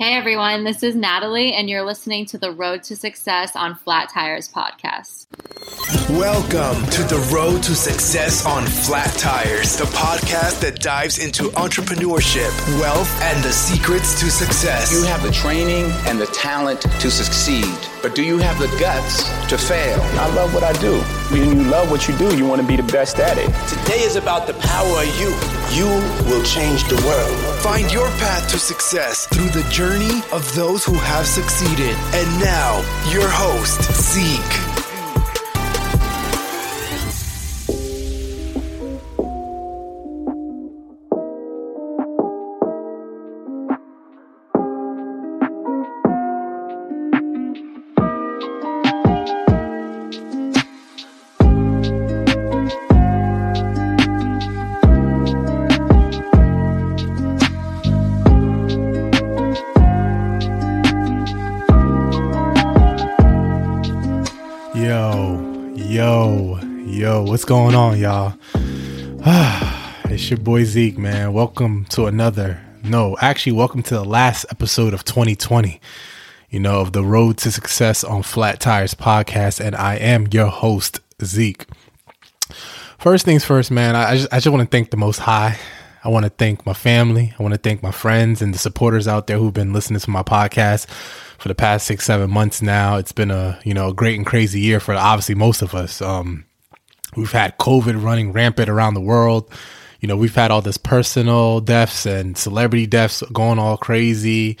[0.00, 4.08] Hey everyone, this is Natalie, and you're listening to the Road to Success on Flat
[4.08, 5.26] Tires podcast.
[6.10, 12.52] Welcome to the Road to Success on Flat Tires, the podcast that dives into entrepreneurship,
[12.80, 14.92] wealth, and the secrets to success.
[14.92, 19.24] You have the training and the talent to succeed, but do you have the guts
[19.48, 20.00] to fail?
[20.00, 21.02] I love what I do.
[21.30, 23.48] When you love what you do, you want to be the best at it.
[23.68, 25.28] Today is about the power of you.
[25.76, 25.86] You
[26.24, 27.60] will change the world.
[27.60, 31.94] Find your path to success through the journey of those who have succeeded.
[32.14, 34.67] And now, your host, Zeek.
[67.48, 68.34] Going on, y'all?
[70.04, 71.32] it's your boy Zeek, man.
[71.32, 75.80] Welcome to another, no, actually, welcome to the last episode of 2020,
[76.50, 79.64] you know, of the Road to Success on Flat Tires podcast.
[79.64, 81.64] And I am your host, Zeek.
[82.98, 85.58] First things first, man, I just, I just want to thank the Most High.
[86.04, 87.32] I want to thank my family.
[87.38, 90.10] I want to thank my friends and the supporters out there who've been listening to
[90.10, 90.86] my podcast
[91.38, 92.98] for the past six, seven months now.
[92.98, 96.02] It's been a, you know, a great and crazy year for obviously most of us.
[96.02, 96.44] Um,
[97.16, 99.50] We've had COVID running rampant around the world.
[100.00, 104.58] You know, we've had all this personal deaths and celebrity deaths going all crazy.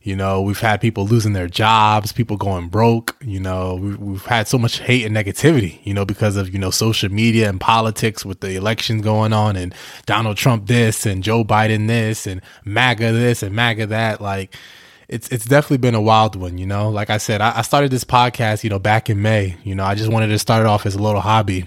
[0.00, 3.14] You know, we've had people losing their jobs, people going broke.
[3.20, 6.58] You know, we've, we've had so much hate and negativity, you know, because of, you
[6.58, 9.74] know, social media and politics with the elections going on and
[10.06, 14.20] Donald Trump this and Joe Biden this and MAGA this and MAGA that.
[14.22, 14.56] Like,
[15.08, 16.88] it's it's definitely been a wild one, you know.
[16.88, 19.56] Like I said, I, I started this podcast, you know, back in May.
[19.64, 21.66] You know, I just wanted to start it off as a little hobby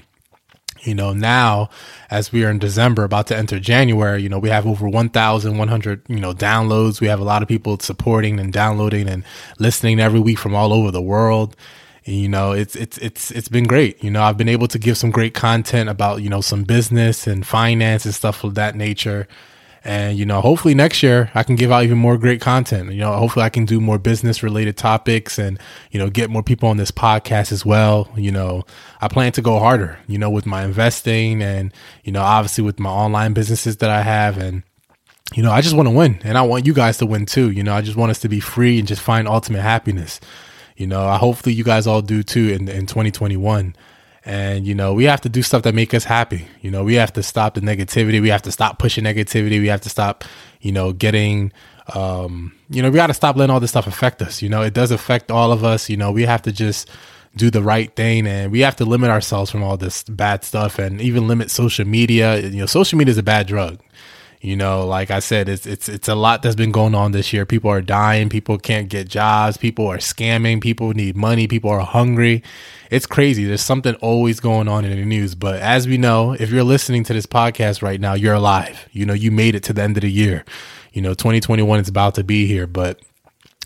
[0.83, 1.69] you know, now
[2.09, 6.01] as we are in December, about to enter January, you know, we have over 1,100,
[6.07, 7.01] you know, downloads.
[7.01, 9.23] We have a lot of people supporting and downloading and
[9.59, 11.55] listening every week from all over the world.
[12.03, 14.03] You know, it's, it's, it's, it's been great.
[14.03, 17.27] You know, I've been able to give some great content about, you know, some business
[17.27, 19.27] and finance and stuff of that nature.
[19.83, 22.91] And, you know, hopefully next year I can give out even more great content.
[22.91, 25.59] You know, hopefully I can do more business related topics and,
[25.89, 28.07] you know, get more people on this podcast as well.
[28.15, 28.63] You know,
[29.01, 32.79] I plan to go harder, you know, with my investing and, you know, obviously with
[32.79, 34.37] my online businesses that I have.
[34.37, 34.61] And,
[35.33, 37.49] you know, I just want to win and I want you guys to win too.
[37.49, 40.19] You know, I just want us to be free and just find ultimate happiness.
[40.77, 43.75] You know, I hopefully you guys all do too in, in 2021
[44.25, 46.47] and you know we have to do stuff that make us happy.
[46.61, 48.21] You know we have to stop the negativity.
[48.21, 49.59] We have to stop pushing negativity.
[49.59, 50.23] We have to stop
[50.61, 51.51] you know getting
[51.95, 54.41] um you know we got to stop letting all this stuff affect us.
[54.41, 55.89] You know it does affect all of us.
[55.89, 56.89] You know we have to just
[57.35, 60.77] do the right thing and we have to limit ourselves from all this bad stuff
[60.77, 62.39] and even limit social media.
[62.39, 63.79] You know social media is a bad drug
[64.41, 67.31] you know, like I said, it's it's it's a lot that's been going on this
[67.31, 67.45] year.
[67.45, 71.81] People are dying, people can't get jobs, people are scamming, people need money, people are
[71.81, 72.41] hungry.
[72.89, 73.45] It's crazy.
[73.45, 75.35] There's something always going on in the news.
[75.35, 78.89] But as we know, if you're listening to this podcast right now, you're alive.
[78.91, 80.43] You know, you made it to the end of the year.
[80.91, 82.65] You know, 2021 is about to be here.
[82.65, 82.99] But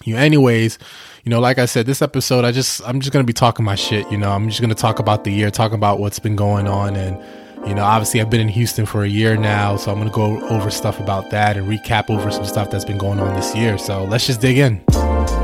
[0.03, 0.77] you anyways,
[1.23, 3.75] you know, like I said, this episode I just I'm just gonna be talking my
[3.75, 6.67] shit, you know, I'm just gonna talk about the year, talk about what's been going
[6.67, 7.17] on and
[7.67, 10.13] you know, obviously, I've been in Houston for a year now, so I'm going to
[10.13, 13.55] go over stuff about that and recap over some stuff that's been going on this
[13.55, 13.77] year.
[13.77, 15.34] So let's just dig in.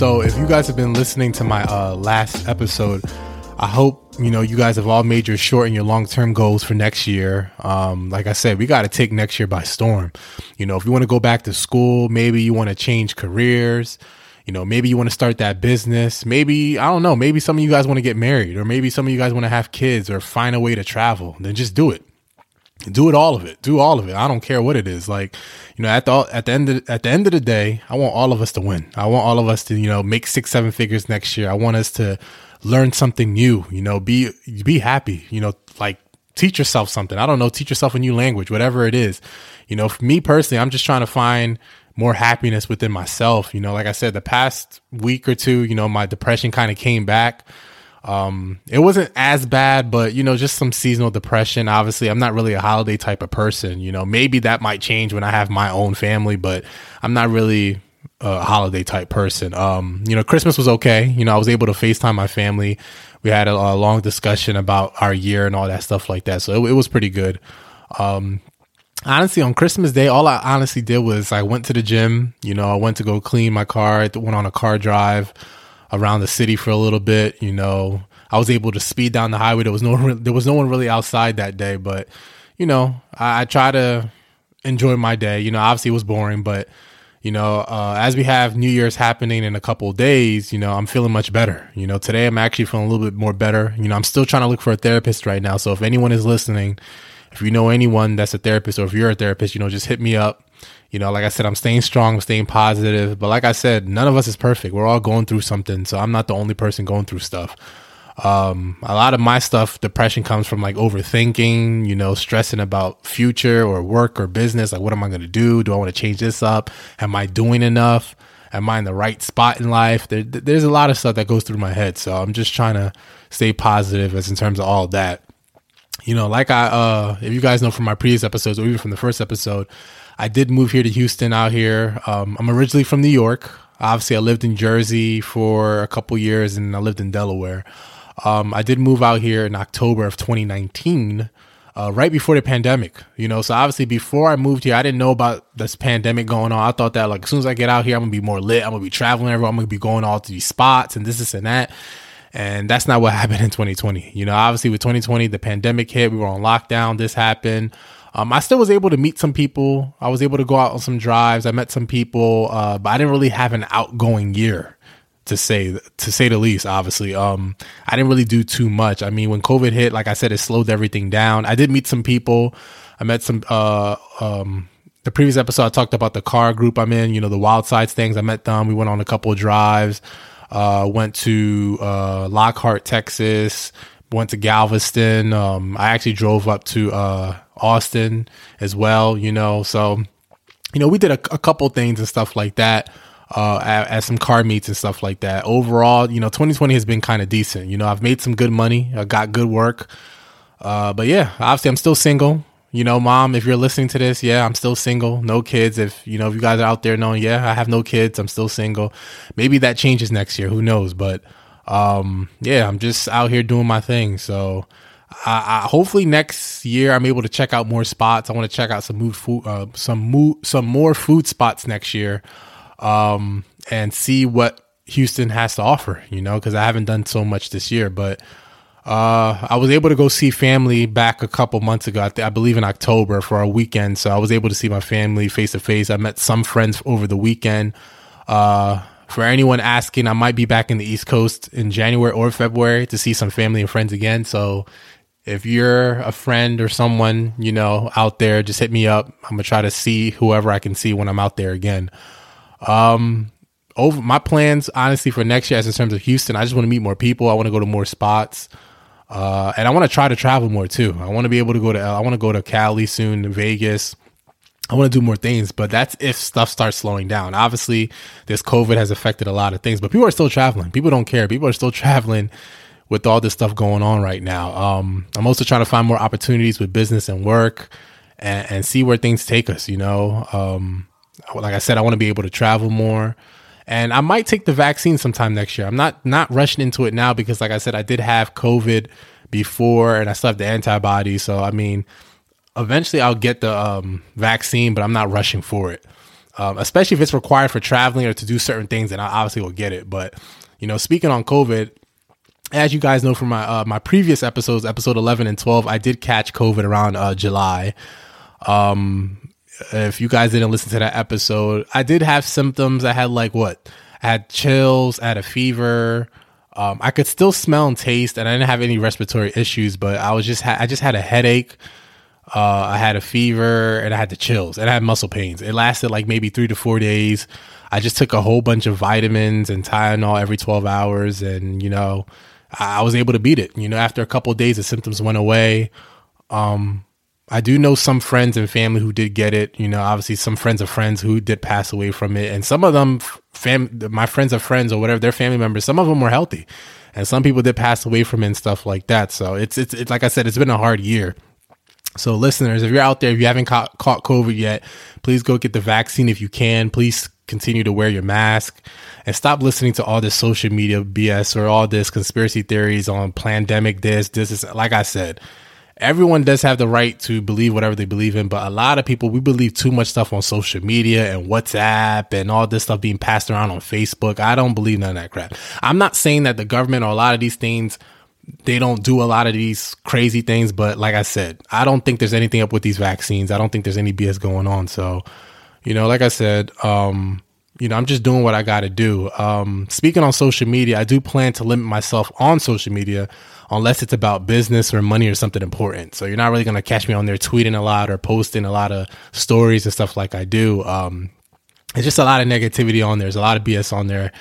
[0.00, 3.04] So if you guys have been listening to my uh, last episode,
[3.58, 6.32] I hope you know you guys have all made your short and your long term
[6.32, 7.52] goals for next year.
[7.58, 10.10] Um, like I said, we got to take next year by storm.
[10.56, 13.14] You know, if you want to go back to school, maybe you want to change
[13.14, 13.98] careers.
[14.46, 16.24] You know, maybe you want to start that business.
[16.24, 17.14] Maybe I don't know.
[17.14, 19.34] Maybe some of you guys want to get married, or maybe some of you guys
[19.34, 21.36] want to have kids, or find a way to travel.
[21.40, 22.09] Then just do it
[22.80, 23.60] do it all of it.
[23.62, 24.14] Do all of it.
[24.14, 25.08] I don't care what it is.
[25.08, 25.36] Like
[25.76, 27.96] you know at the at the end of, at the end of the day i
[27.96, 28.90] want all of us to win.
[28.96, 31.50] I want all of us to you know make six seven figures next year.
[31.50, 32.18] I want us to
[32.62, 34.30] learn something new you know be
[34.64, 35.98] be happy you know like
[36.34, 37.18] teach yourself something.
[37.18, 37.48] I don't know.
[37.48, 39.20] Teach yourself a new language whatever it is.
[39.68, 41.58] You know for me personally i'm just trying to find
[41.96, 43.54] more happiness within myself.
[43.54, 46.70] You know like i said the past week or two you know my depression kind
[46.70, 47.46] of came back
[48.02, 51.68] Um, it wasn't as bad, but you know, just some seasonal depression.
[51.68, 53.80] Obviously, I'm not really a holiday type of person.
[53.80, 56.64] You know, maybe that might change when I have my own family, but
[57.02, 57.80] I'm not really
[58.20, 59.52] a holiday type person.
[59.54, 61.06] Um, you know, Christmas was okay.
[61.06, 62.78] You know, I was able to FaceTime my family.
[63.22, 66.40] We had a, a long discussion about our year and all that stuff like that.
[66.40, 67.38] So it, it was pretty good.
[67.98, 68.40] Um,
[69.04, 72.32] honestly, on Christmas Day, all I honestly did was I went to the gym.
[72.42, 74.08] You know, I went to go clean my car.
[74.14, 75.34] Went on a car drive
[75.92, 77.42] around the city for a little bit.
[77.42, 79.64] You know, I was able to speed down the highway.
[79.64, 82.08] There was no there was no one really outside that day, but
[82.58, 84.10] you know, I, I try to
[84.64, 85.40] enjoy my day.
[85.40, 86.68] You know, obviously it was boring, but
[87.22, 90.72] you know, uh, as we have New Year's happening in a couple days, you know,
[90.72, 91.70] I'm feeling much better.
[91.74, 93.74] You know, today I'm actually feeling a little bit more better.
[93.76, 95.58] You know, I'm still trying to look for a therapist right now.
[95.58, 96.78] So if anyone is listening,
[97.32, 99.86] if you know anyone that's a therapist or if you're a therapist, you know, just
[99.86, 100.44] hit me up.
[100.90, 103.18] You know, like I said, I'm staying strong, staying positive.
[103.18, 104.74] But like I said, none of us is perfect.
[104.74, 105.84] We're all going through something.
[105.84, 107.56] So I'm not the only person going through stuff.
[108.24, 113.06] Um, a lot of my stuff, depression comes from like overthinking, you know, stressing about
[113.06, 114.72] future or work or business.
[114.72, 115.62] Like, what am I going to do?
[115.62, 116.70] Do I want to change this up?
[116.98, 118.16] Am I doing enough?
[118.52, 120.08] Am I in the right spot in life?
[120.08, 121.96] There, there's a lot of stuff that goes through my head.
[121.96, 122.92] So I'm just trying to
[123.30, 125.22] stay positive as in terms of all that.
[126.04, 128.78] You know, like I, uh, if you guys know from my previous episodes or even
[128.78, 129.66] from the first episode,
[130.18, 132.00] I did move here to Houston out here.
[132.06, 133.50] Um, I'm originally from New York.
[133.80, 137.64] Obviously, I lived in Jersey for a couple years and I lived in Delaware.
[138.24, 141.30] Um, I did move out here in October of 2019,
[141.74, 143.02] uh, right before the pandemic.
[143.16, 146.52] You know, so obviously before I moved here, I didn't know about this pandemic going
[146.52, 146.58] on.
[146.58, 148.40] I thought that like as soon as I get out here, I'm gonna be more
[148.40, 148.62] lit.
[148.62, 149.48] I'm gonna be traveling everywhere.
[149.48, 151.70] I'm gonna be going all to these spots and this, this, and that.
[152.32, 154.12] And that's not what happened in 2020.
[154.14, 156.12] You know, obviously with 2020, the pandemic hit.
[156.12, 156.98] We were on lockdown.
[156.98, 157.74] This happened.
[158.12, 159.94] Um, I still was able to meet some people.
[160.00, 161.46] I was able to go out on some drives.
[161.46, 164.76] I met some people, uh, but I didn't really have an outgoing year
[165.26, 167.54] to say to say the least obviously um
[167.86, 170.38] i didn't really do too much i mean when covid hit like i said it
[170.38, 172.52] slowed everything down i did meet some people
[172.98, 174.68] i met some uh um
[175.04, 177.64] the previous episode i talked about the car group i'm in you know the wild
[177.64, 180.02] sides things i met them we went on a couple of drives
[180.50, 183.72] uh went to uh lockhart texas
[184.12, 188.26] went to galveston um i actually drove up to uh austin
[188.60, 189.98] as well you know so
[190.74, 192.90] you know we did a, a couple things and stuff like that
[193.34, 195.44] uh, at, at, some car meets and stuff like that.
[195.44, 197.68] Overall, you know, 2020 has been kind of decent.
[197.68, 199.88] You know, I've made some good money, I got good work.
[200.60, 202.44] Uh, but yeah, obviously, I'm still single.
[202.72, 205.76] You know, mom, if you're listening to this, yeah, I'm still single, no kids.
[205.78, 208.18] If you know, if you guys are out there knowing, yeah, I have no kids,
[208.18, 208.92] I'm still single.
[209.36, 210.94] Maybe that changes next year, who knows?
[210.94, 211.22] But
[211.66, 214.18] um, yeah, I'm just out here doing my thing.
[214.18, 214.66] So.
[215.26, 218.30] I, I, hopefully next year I'm able to check out more spots.
[218.30, 221.94] I want to check out some food, uh, some mo- some more food spots next
[221.94, 222.22] year
[222.78, 227.24] um, and see what Houston has to offer, you know, because I haven't done so
[227.24, 227.90] much this year.
[227.90, 228.20] But
[228.86, 232.24] uh, I was able to go see family back a couple months ago, I, th-
[232.24, 233.98] I believe in October for a weekend.
[233.98, 235.90] So I was able to see my family face to face.
[235.90, 237.74] I met some friends over the weekend.
[238.26, 242.30] Uh, for anyone asking, I might be back in the East Coast in January or
[242.30, 244.24] February to see some family and friends again.
[244.24, 244.66] So
[245.24, 249.06] if you're a friend or someone, you know, out there, just hit me up.
[249.24, 251.90] I'm going to try to see whoever I can see when I'm out there again.
[252.66, 253.32] Um,
[253.76, 256.64] over my plans, honestly, for next year, as in terms of Houston, I just want
[256.64, 257.28] to meet more people.
[257.28, 258.48] I want to go to more spots.
[259.10, 260.96] Uh, and I want to try to travel more too.
[261.00, 263.30] I want to be able to go to, I want to go to Cali soon,
[263.32, 263.96] Vegas.
[264.70, 267.34] I want to do more things, but that's if stuff starts slowing down.
[267.34, 267.90] Obviously,
[268.26, 270.70] this COVID has affected a lot of things, but people are still traveling.
[270.70, 271.26] People don't care.
[271.26, 272.30] People are still traveling
[272.88, 274.54] with all this stuff going on right now.
[274.54, 277.68] Um, I'm also trying to find more opportunities with business and work
[278.18, 280.26] and, and see where things take us, you know?
[280.32, 280.86] Um,
[281.34, 283.16] like I said, I want to be able to travel more.
[283.70, 285.68] And I might take the vaccine sometime next year.
[285.68, 288.88] I'm not not rushing into it now because, like I said, I did have COVID
[289.30, 291.22] before, and I still have the antibodies.
[291.22, 291.86] So I mean,
[292.56, 295.86] eventually I'll get the um, vaccine, but I'm not rushing for it.
[296.36, 299.42] Um, especially if it's required for traveling or to do certain things, then I obviously
[299.42, 299.88] will get it.
[299.88, 300.14] But
[300.58, 301.70] you know, speaking on COVID,
[302.50, 305.78] as you guys know from my uh, my previous episodes, episode 11 and 12, I
[305.78, 307.74] did catch COVID around uh, July.
[308.46, 309.19] Um,
[309.72, 312.84] if you guys didn't listen to that episode, I did have symptoms.
[312.84, 313.68] I had like what?
[314.02, 316.08] I had chills, I had a fever.
[316.56, 319.98] Um, I could still smell and taste, and I didn't have any respiratory issues, but
[319.98, 321.56] I was just ha- I just had a headache.
[322.34, 325.42] Uh, I had a fever and I had the chills and I had muscle pains.
[325.42, 327.26] It lasted like maybe three to four days.
[327.72, 331.22] I just took a whole bunch of vitamins and Tylenol every 12 hours.
[331.22, 332.06] And, you know,
[332.56, 333.56] I was able to beat it.
[333.56, 335.70] You know, after a couple days, the symptoms went away.
[336.30, 336.84] Um,
[337.30, 339.58] I do know some friends and family who did get it.
[339.58, 342.64] You know, obviously some friends of friends who did pass away from it, and some
[342.64, 342.98] of them,
[343.32, 345.64] fam, my friends of friends or whatever, their family members.
[345.64, 346.46] Some of them were healthy,
[346.94, 349.12] and some people did pass away from it and stuff like that.
[349.12, 351.14] So it's it's, it's like I said, it's been a hard year.
[351.96, 354.62] So, listeners, if you're out there, if you haven't caught, caught COVID yet,
[355.02, 356.70] please go get the vaccine if you can.
[356.70, 358.64] Please continue to wear your mask
[359.06, 363.12] and stop listening to all this social media BS or all this conspiracy theories on
[363.12, 363.80] pandemic.
[363.80, 365.20] This, this is like I said,
[365.80, 368.84] everyone does have the right to believe whatever they believe in, but a lot of
[368.84, 372.80] people, we believe too much stuff on social media and WhatsApp and all this stuff
[372.80, 374.20] being passed around on Facebook.
[374.20, 375.34] I don't believe none of that crap.
[375.62, 377.78] I'm not saying that the government or a lot of these things
[378.44, 380.52] they don't do a lot of these crazy things.
[380.52, 383.30] But like I said, I don't think there's anything up with these vaccines.
[383.30, 384.68] I don't think there's any BS going on.
[384.68, 385.02] So,
[385.64, 387.22] you know, like I said, um,
[387.58, 389.10] you know, I'm just doing what I got to do.
[389.18, 393.08] Um, speaking on social media, I do plan to limit myself on social media
[393.50, 395.94] unless it's about business or money or something important.
[395.94, 398.44] So you're not really going to catch me on there tweeting a lot or posting
[398.44, 400.62] a lot of stories and stuff like I do.
[400.64, 401.10] Um,
[401.74, 403.06] it's just a lot of negativity on there.
[403.06, 404.12] There's a lot of BS on there.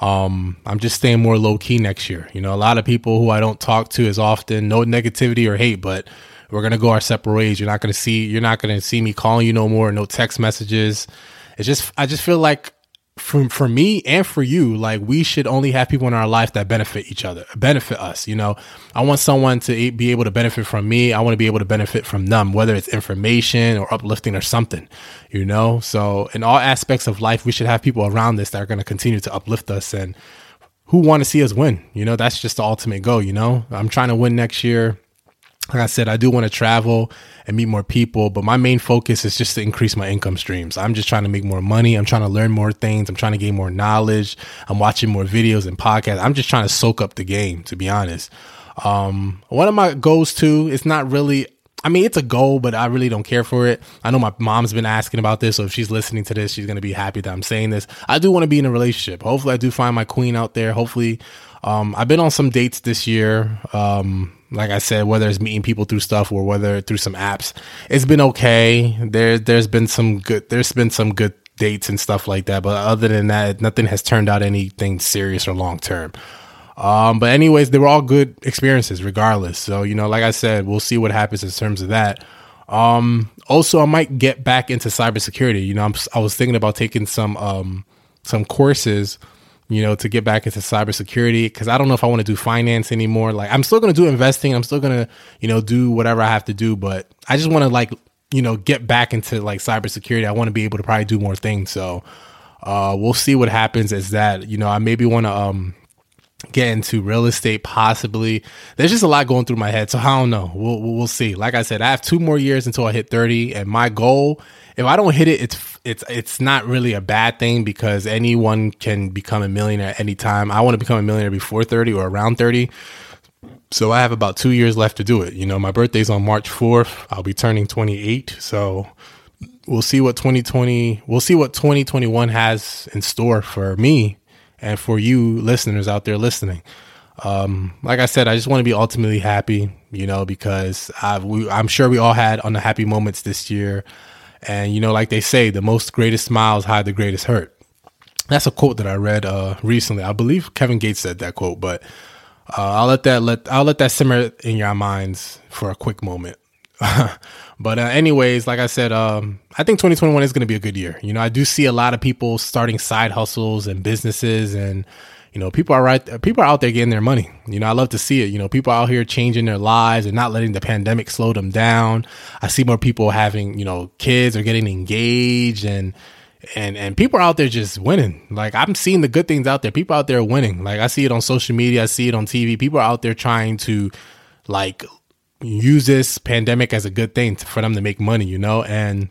[0.00, 2.28] Um, I'm just staying more low key next year.
[2.32, 5.48] You know, a lot of people who I don't talk to as often, no negativity
[5.48, 6.08] or hate, but
[6.50, 7.58] we're gonna go our separate ways.
[7.58, 9.90] You're not gonna see, you're not gonna see me calling you no more.
[9.90, 11.06] No text messages.
[11.56, 12.72] It's just, I just feel like
[13.18, 16.52] for for me and for you, like we should only have people in our life
[16.52, 18.26] that benefit each other, benefit us.
[18.26, 18.56] You know,
[18.94, 21.12] I want someone to be able to benefit from me.
[21.12, 24.40] I want to be able to benefit from them, whether it's information or uplifting or
[24.40, 24.88] something.
[25.30, 28.62] You know, so in all aspects of life, we should have people around us that
[28.62, 30.16] are going to continue to uplift us and
[30.86, 31.84] who want to see us win.
[31.92, 33.22] You know, that's just the ultimate goal.
[33.22, 34.98] You know, I'm trying to win next year
[35.68, 37.12] like I said, I do want to travel
[37.46, 40.76] and meet more people, but my main focus is just to increase my income streams.
[40.76, 41.94] I'm just trying to make more money.
[41.94, 43.08] I'm trying to learn more things.
[43.08, 44.36] I'm trying to gain more knowledge.
[44.68, 46.22] I'm watching more videos and podcasts.
[46.22, 48.30] I'm just trying to soak up the game, to be honest.
[48.84, 51.46] Um, one of my goals too, it's not really,
[51.84, 53.82] I mean, it's a goal, but I really don't care for it.
[54.04, 56.66] I know my mom's been asking about this, so if she's listening to this, she's
[56.66, 57.86] going to be happy that I'm saying this.
[58.08, 59.22] I do want to be in a relationship.
[59.22, 60.72] Hopefully, I do find my queen out there.
[60.72, 61.18] Hopefully,
[61.64, 63.58] um, I've been on some dates this year.
[63.72, 67.52] Um, like I said, whether it's meeting people through stuff or whether through some apps,
[67.90, 68.96] it's been okay.
[69.00, 72.62] There, there's been some good, there's been some good dates and stuff like that.
[72.62, 76.12] But other than that, nothing has turned out anything serious or long term.
[76.76, 79.58] Um, but anyways, they were all good experiences regardless.
[79.58, 82.24] So, you know, like I said, we'll see what happens in terms of that.
[82.68, 85.66] Um, also I might get back into cybersecurity.
[85.66, 87.84] You know, I'm, I was thinking about taking some, um,
[88.22, 89.18] some courses
[89.68, 92.24] you know, to get back into cybersecurity because I don't know if I want to
[92.24, 93.32] do finance anymore.
[93.32, 94.54] Like, I'm still going to do investing.
[94.54, 95.08] I'm still going to,
[95.40, 97.92] you know, do whatever I have to do, but I just want to like,
[98.32, 100.26] you know, get back into like cybersecurity.
[100.26, 101.70] I want to be able to probably do more things.
[101.70, 102.02] So,
[102.62, 105.74] uh, we'll see what happens as that, you know, I maybe want to, um,
[106.52, 108.44] get into real estate possibly.
[108.76, 110.52] There's just a lot going through my head so i don't know.
[110.54, 111.34] We'll, we'll see.
[111.34, 114.40] Like i said i have two more years until i hit 30 and my goal
[114.76, 118.70] if i don't hit it it's it's it's not really a bad thing because anyone
[118.70, 120.50] can become a millionaire at any time.
[120.52, 122.70] I want to become a millionaire before 30 or around 30
[123.70, 125.34] so i have about two years left to do it.
[125.34, 128.86] You know my birthday's on march 4th i'll be turning 28 so
[129.66, 134.17] we'll see what 2020 we'll see what 2021 has in store for me
[134.60, 136.62] and for you listeners out there listening.
[137.24, 140.90] Um, like I said, I just want to be ultimately happy, you know, because
[141.22, 143.84] we, I'm sure we all had unhappy moments this year.
[144.42, 147.56] And, you know, like they say, the most greatest smiles hide the greatest hurt.
[148.28, 150.04] That's a quote that I read uh, recently.
[150.04, 151.82] I believe Kevin Gates said that quote, but
[152.56, 156.02] uh, I'll let that let I'll let that simmer in your minds for a quick
[156.02, 156.36] moment.
[157.60, 160.60] but uh, anyways, like I said, um, I think 2021 is going to be a
[160.60, 160.98] good year.
[161.02, 164.86] You know, I do see a lot of people starting side hustles and businesses, and
[165.32, 166.22] you know, people are right.
[166.22, 167.30] People are out there getting their money.
[167.46, 168.26] You know, I love to see it.
[168.26, 171.50] You know, people out here changing their lives and not letting the pandemic slow them
[171.50, 172.06] down.
[172.40, 175.94] I see more people having, you know, kids or getting engaged and
[176.54, 178.26] and and people are out there just winning.
[178.30, 179.72] Like I'm seeing the good things out there.
[179.72, 180.62] People out there winning.
[180.62, 181.82] Like I see it on social media.
[181.82, 182.58] I see it on TV.
[182.58, 183.90] People are out there trying to
[184.46, 184.84] like
[185.40, 188.62] use this pandemic as a good thing to, for them to make money, you know,
[188.64, 189.08] and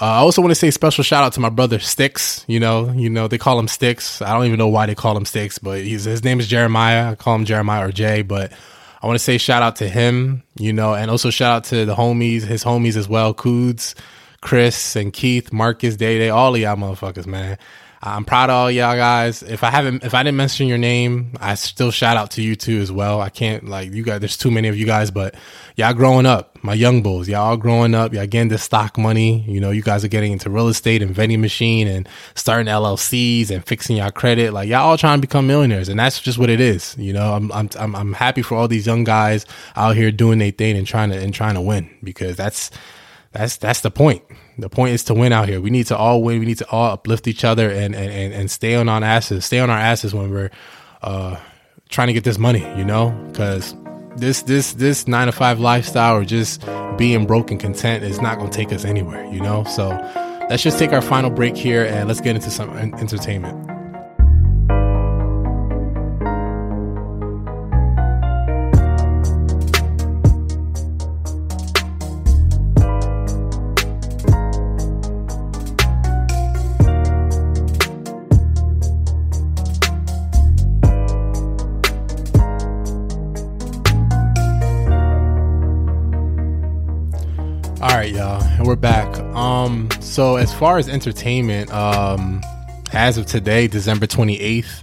[0.00, 2.44] uh, I also want to say special shout out to my brother Sticks.
[2.46, 4.22] You know, you know they call him Sticks.
[4.22, 7.10] I don't even know why they call him Sticks, but his name is Jeremiah.
[7.10, 8.22] I call him Jeremiah or Jay.
[8.22, 8.52] But
[9.02, 10.44] I want to say shout out to him.
[10.56, 13.96] You know, and also shout out to the homies, his homies as well, Coods,
[14.40, 17.58] Chris, and Keith, Marcus, Day Day, all of y'all motherfuckers, man.
[18.00, 19.42] I'm proud of all y'all guys.
[19.42, 22.54] If I haven't, if I didn't mention your name, I still shout out to you
[22.54, 23.20] too as well.
[23.20, 24.20] I can't like you guys.
[24.20, 25.34] There's too many of you guys, but
[25.74, 28.14] y'all growing up, my young bulls, y'all all growing up.
[28.14, 29.42] Y'all getting the stock money.
[29.48, 33.50] You know, you guys are getting into real estate and vending machine and starting LLCs
[33.50, 34.52] and fixing y'all credit.
[34.52, 36.94] Like y'all all trying to become millionaires, and that's just what it is.
[36.98, 40.38] You know, I'm I'm I'm, I'm happy for all these young guys out here doing
[40.38, 42.70] their thing and trying to and trying to win because that's
[43.32, 44.22] that's that's the point.
[44.58, 45.60] The point is to win out here.
[45.60, 46.40] We need to all win.
[46.40, 49.44] We need to all uplift each other and and, and stay on our asses.
[49.44, 50.50] Stay on our asses when we're
[51.02, 51.36] uh,
[51.88, 52.66] trying to get this money.
[52.76, 53.74] You know, because
[54.16, 56.64] this this this nine to five lifestyle or just
[56.96, 59.24] being broke and content is not going to take us anywhere.
[59.32, 59.90] You know, so
[60.50, 63.77] let's just take our final break here and let's get into some entertainment.
[90.18, 92.40] So as far as entertainment, um,
[92.92, 94.82] as of today, December 28th,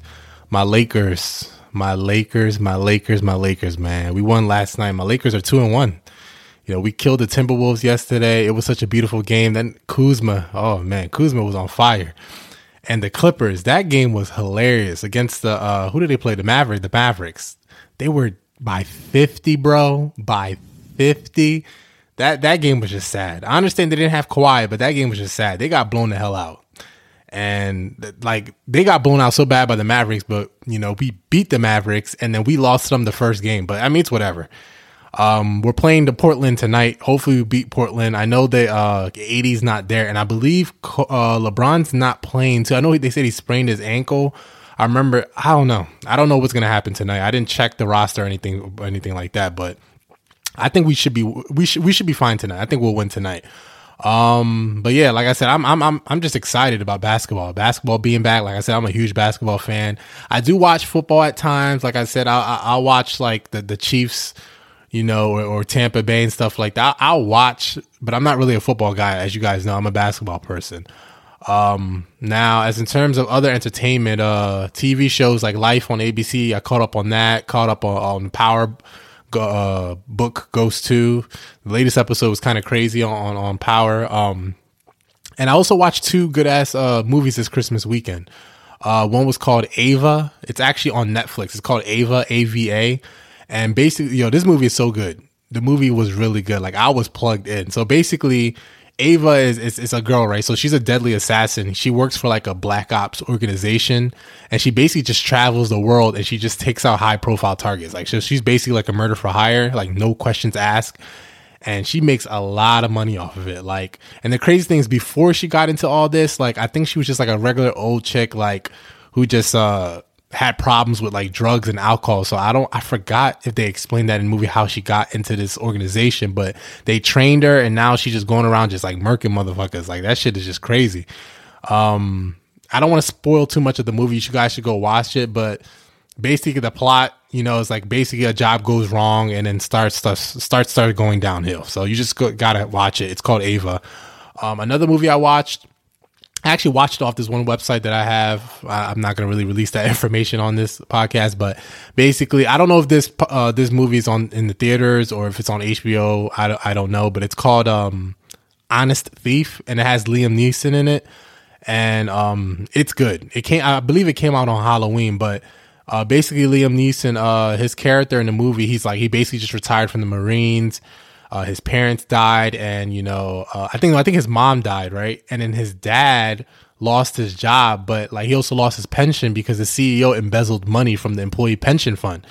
[0.50, 4.14] my Lakers, my Lakers, my Lakers, my Lakers, man.
[4.14, 4.94] We won last night.
[4.94, 6.00] My Lakers are two and one.
[6.66, 8.46] You know, we killed the Timberwolves yesterday.
[8.46, 9.52] It was such a beautiful game.
[9.52, 12.16] Then Kuzma, oh man, Kuzma was on fire.
[12.86, 16.36] And the Clippers, that game was hilarious against the uh who did they play?
[16.36, 17.58] The Mavericks, the Mavericks.
[17.98, 20.14] They were by 50, bro.
[20.18, 20.56] By
[20.96, 21.66] 50
[22.18, 23.44] that that game was just sad.
[23.44, 25.60] I understand they didn't have Kawhi, but that game was just sad.
[25.60, 26.64] They got blown the hell out.
[27.30, 31.12] And like they got blown out so bad by the Mavericks, but you know, we
[31.30, 33.66] beat the Mavericks and then we lost them the first game.
[33.66, 34.48] But I mean it's whatever.
[35.18, 37.02] Um, we're playing the Portland tonight.
[37.02, 38.16] Hopefully we beat Portland.
[38.16, 42.76] I know that uh AD's not there, and I believe uh LeBron's not playing too.
[42.76, 44.36] I know they said he sprained his ankle.
[44.78, 45.88] I remember I don't know.
[46.06, 47.26] I don't know what's gonna happen tonight.
[47.26, 49.78] I didn't check the roster or anything anything like that, but
[50.58, 52.62] I think we should be we should we should be fine tonight.
[52.62, 53.46] I think we'll win tonight.
[54.04, 57.54] Um, but yeah, like I said, I'm I'm I'm I'm just excited about basketball.
[57.54, 58.44] Basketball being back.
[58.44, 59.98] Like I said, I'm a huge basketball fan.
[60.30, 61.84] I do watch football at times.
[61.84, 64.34] Like I said, I'll I'll watch like the the Chiefs,
[64.90, 66.98] you know, or, or Tampa Bay and stuff like that.
[67.00, 69.76] I'll watch, but I'm not really a football guy, as you guys know.
[69.76, 70.86] I'm a basketball person.
[71.48, 76.54] Um, now, as in terms of other entertainment, uh, TV shows like Life on ABC,
[76.54, 77.48] I caught up on that.
[77.48, 78.76] Caught up on, on Power
[79.42, 81.26] uh, book Ghost 2.
[81.66, 84.12] The latest episode was kind of crazy on, on Power.
[84.12, 84.56] Um,
[85.38, 88.30] and I also watched two good ass uh, movies this Christmas weekend.
[88.82, 90.32] Uh, one was called Ava.
[90.44, 91.46] It's actually on Netflix.
[91.46, 93.02] It's called Ava, A V A.
[93.50, 95.22] And basically, yo, this movie is so good.
[95.52, 96.62] The movie was really good.
[96.62, 97.72] Like I was plugged in.
[97.72, 98.56] So basically,
[98.98, 100.44] Ava is, is, is a girl, right?
[100.44, 101.74] So she's a deadly assassin.
[101.74, 104.14] She works for like a black ops organization,
[104.52, 107.94] and she basically just travels the world and she just takes out high profile targets.
[107.94, 111.00] Like so she's basically like a murder for hire, like no questions asked.
[111.62, 113.64] And she makes a lot of money off of it.
[113.64, 116.88] Like, and the crazy thing is, before she got into all this, like, I think
[116.88, 118.72] she was just like a regular old chick, like,
[119.14, 120.04] who just uh
[120.36, 122.24] had problems with like drugs and alcohol.
[122.26, 125.36] So I don't, I forgot if they explained that in movie how she got into
[125.36, 129.32] this organization, but they trained her and now she's just going around just like murking
[129.32, 129.88] motherfuckers.
[129.88, 131.06] Like that shit is just crazy.
[131.70, 132.36] Um,
[132.72, 134.18] I don't want to spoil too much of the movie.
[134.18, 135.62] You guys should go watch it, but
[136.20, 139.96] basically the plot, you know, is like basically a job goes wrong and then starts
[139.96, 141.64] starts starts started going downhill.
[141.64, 143.10] So you just go, gotta watch it.
[143.10, 143.82] It's called Ava.
[144.42, 145.66] Um, another movie I watched
[146.46, 148.64] I actually watched off this one website that I have.
[148.70, 151.58] I'm not going to really release that information on this podcast, but
[151.96, 155.28] basically, I don't know if this uh, this movie is on in the theaters or
[155.28, 156.30] if it's on HBO.
[156.38, 158.16] I don't, I don't know, but it's called um,
[158.70, 161.08] Honest Thief, and it has Liam Neeson in it,
[161.64, 163.32] and um, it's good.
[163.34, 165.44] It came, I believe, it came out on Halloween, but.
[165.88, 169.54] Uh, basically, Liam Neeson, uh, his character in the movie, he's like he basically just
[169.54, 170.82] retired from the Marines.
[171.36, 174.94] Uh, his parents died, and you know, uh, I think I think his mom died,
[174.94, 175.22] right?
[175.30, 176.46] And then his dad
[176.80, 180.96] lost his job, but like he also lost his pension because the CEO embezzled money
[180.96, 182.26] from the employee pension fund.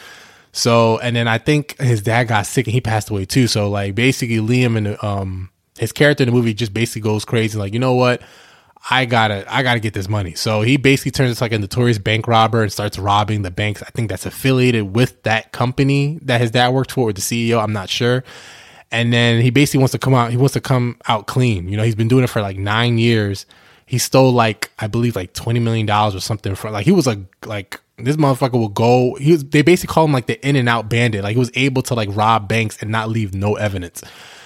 [0.53, 3.47] So, and then I think his dad got sick and he passed away too.
[3.47, 7.59] So, like basically, Liam and um his character in the movie just basically goes crazy.
[7.59, 8.23] Like, you know what?
[8.88, 10.35] I gotta, I gotta get this money.
[10.35, 13.83] So he basically turns into like a notorious bank robber and starts robbing the banks.
[13.83, 17.62] I think that's affiliated with that company that his dad worked for, or the CEO.
[17.62, 18.25] I'm not sure
[18.90, 20.31] and then he basically wants to come out.
[20.31, 21.68] He wants to come out clean.
[21.68, 23.47] You know, he's been doing it for like nine years.
[23.87, 27.07] He stole like I believe like twenty million dollars or something from like he was
[27.07, 29.14] like like this motherfucker will go.
[29.14, 31.23] He was they basically call him like the in and out bandit.
[31.23, 34.03] Like he was able to like rob banks and not leave no evidence.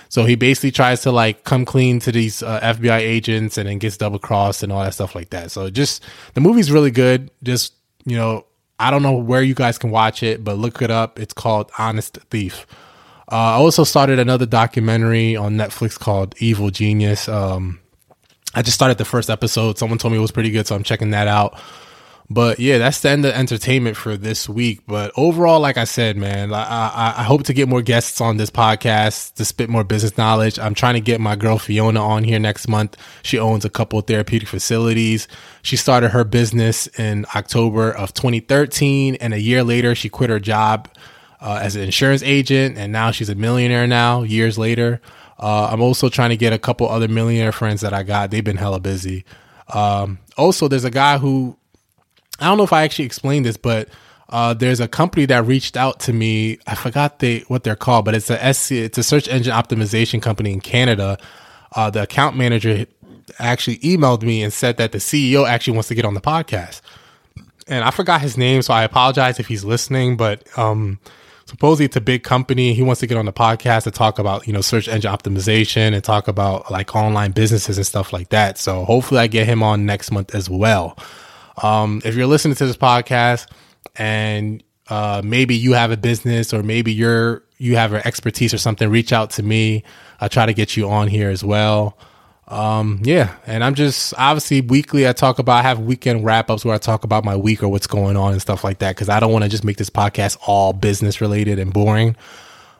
[0.08, 3.78] So he basically tries to like come clean to these uh, FBI agents and then
[3.78, 5.50] gets double crossed and all that stuff like that.
[5.50, 6.02] So just
[6.34, 7.30] the movie's really good.
[7.42, 7.74] Just,
[8.04, 8.46] you know,
[8.78, 11.18] I don't know where you guys can watch it, but look it up.
[11.18, 12.66] It's called Honest Thief.
[13.30, 17.28] Uh, I also started another documentary on Netflix called Evil Genius.
[17.28, 17.80] Um,
[18.54, 19.76] I just started the first episode.
[19.76, 21.60] Someone told me it was pretty good, so I'm checking that out.
[22.30, 24.80] But yeah, that's the end of entertainment for this week.
[24.86, 28.36] But overall, like I said, man, I, I, I, hope to get more guests on
[28.36, 30.58] this podcast to spit more business knowledge.
[30.58, 32.98] I'm trying to get my girl Fiona on here next month.
[33.22, 35.26] She owns a couple therapeutic facilities.
[35.62, 40.40] She started her business in October of 2013, and a year later, she quit her
[40.40, 40.88] job
[41.40, 43.86] uh, as an insurance agent, and now she's a millionaire.
[43.86, 45.00] Now, years later,
[45.38, 48.30] uh, I'm also trying to get a couple other millionaire friends that I got.
[48.30, 49.24] They've been hella busy.
[49.72, 51.56] Um, also, there's a guy who
[52.40, 53.88] I don't know if I actually explained this, but
[54.28, 56.58] uh, there's a company that reached out to me.
[56.66, 60.20] I forgot they what they're called, but it's a SC, it's a search engine optimization
[60.22, 61.18] company in Canada.
[61.72, 62.86] Uh, the account manager
[63.38, 66.80] actually emailed me and said that the CEO actually wants to get on the podcast.
[67.66, 70.16] And I forgot his name, so I apologize if he's listening.
[70.16, 70.98] But um,
[71.48, 72.74] supposedly it's a big company.
[72.74, 75.94] He wants to get on the podcast to talk about you know search engine optimization
[75.94, 78.58] and talk about like online businesses and stuff like that.
[78.58, 80.98] So hopefully I get him on next month as well.
[81.62, 83.50] Um, if you're listening to this podcast
[83.96, 88.58] and uh, maybe you have a business or maybe you're you have an expertise or
[88.58, 89.82] something, reach out to me.
[90.20, 91.96] I'll try to get you on here as well.
[92.48, 95.06] Um, yeah, and I'm just obviously weekly.
[95.06, 97.68] I talk about I have weekend wrap ups where I talk about my week or
[97.68, 99.90] what's going on and stuff like that because I don't want to just make this
[99.90, 102.16] podcast all business related and boring.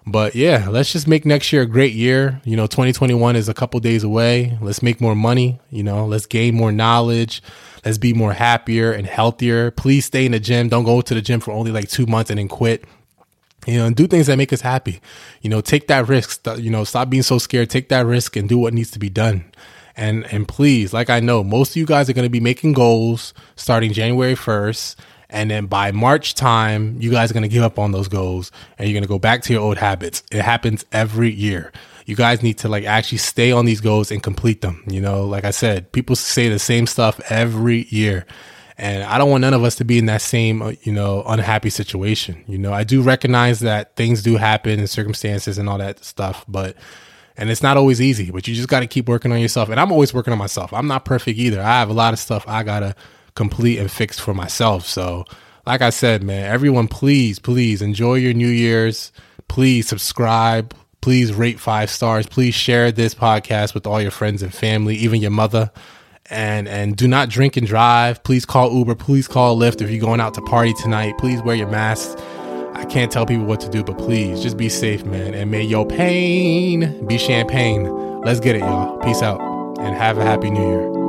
[0.07, 2.41] But yeah, let's just make next year a great year.
[2.45, 4.57] You know, 2021 is a couple days away.
[4.63, 5.61] Let's make more money.
[5.71, 7.43] You know, let's gain more knowledge.
[7.85, 9.71] Let's be more happier and healthier.
[9.71, 10.71] Please stay in the gym.
[10.71, 12.85] Don't go to the gym for only like two months and then quit.
[13.67, 15.01] You know, and do things that make us happy.
[15.43, 16.47] You know, take that risk.
[16.57, 17.71] You know, stop being so scared.
[17.71, 19.45] Take that risk and do what needs to be done.
[19.97, 22.73] And and please, like I know, most of you guys are going to be making
[22.73, 24.99] goals starting January first.
[25.31, 28.51] And then by March time, you guys are going to give up on those goals
[28.79, 30.23] and you're going to go back to your old habits.
[30.33, 31.71] It happens every year
[32.09, 34.83] you guys need to like actually stay on these goals and complete them.
[34.89, 38.25] You know, like I said, people say the same stuff every year.
[38.79, 41.25] And I don't want none of us to be in that same, uh, you know,
[41.27, 42.45] unhappy situation.
[42.47, 46.45] You know, I do recognize that things do happen and circumstances and all that stuff,
[46.47, 46.77] but,
[47.37, 49.69] and it's not always easy, but you just got to keep working on yourself.
[49.69, 50.73] And I'm always working on myself.
[50.73, 51.61] I'm not perfect either.
[51.61, 52.95] I have a lot of stuff I got to
[53.35, 54.87] complete and fix for myself.
[54.87, 55.25] So,
[55.67, 59.13] like I said, man, everyone, please, please enjoy your New Year's.
[59.49, 62.27] Please subscribe Please rate five stars.
[62.27, 65.71] Please share this podcast with all your friends and family, even your mother.
[66.31, 68.23] And and do not drink and drive.
[68.23, 68.95] Please call Uber.
[68.97, 71.15] Please call Lyft if you're going out to party tonight.
[71.19, 72.19] Please wear your mask.
[72.75, 75.35] I can't tell people what to do, but please just be safe, man.
[75.35, 77.85] And may your pain be champagne.
[78.23, 78.99] Let's get it, y'all.
[78.99, 79.41] Peace out
[79.81, 81.08] and have a happy new year.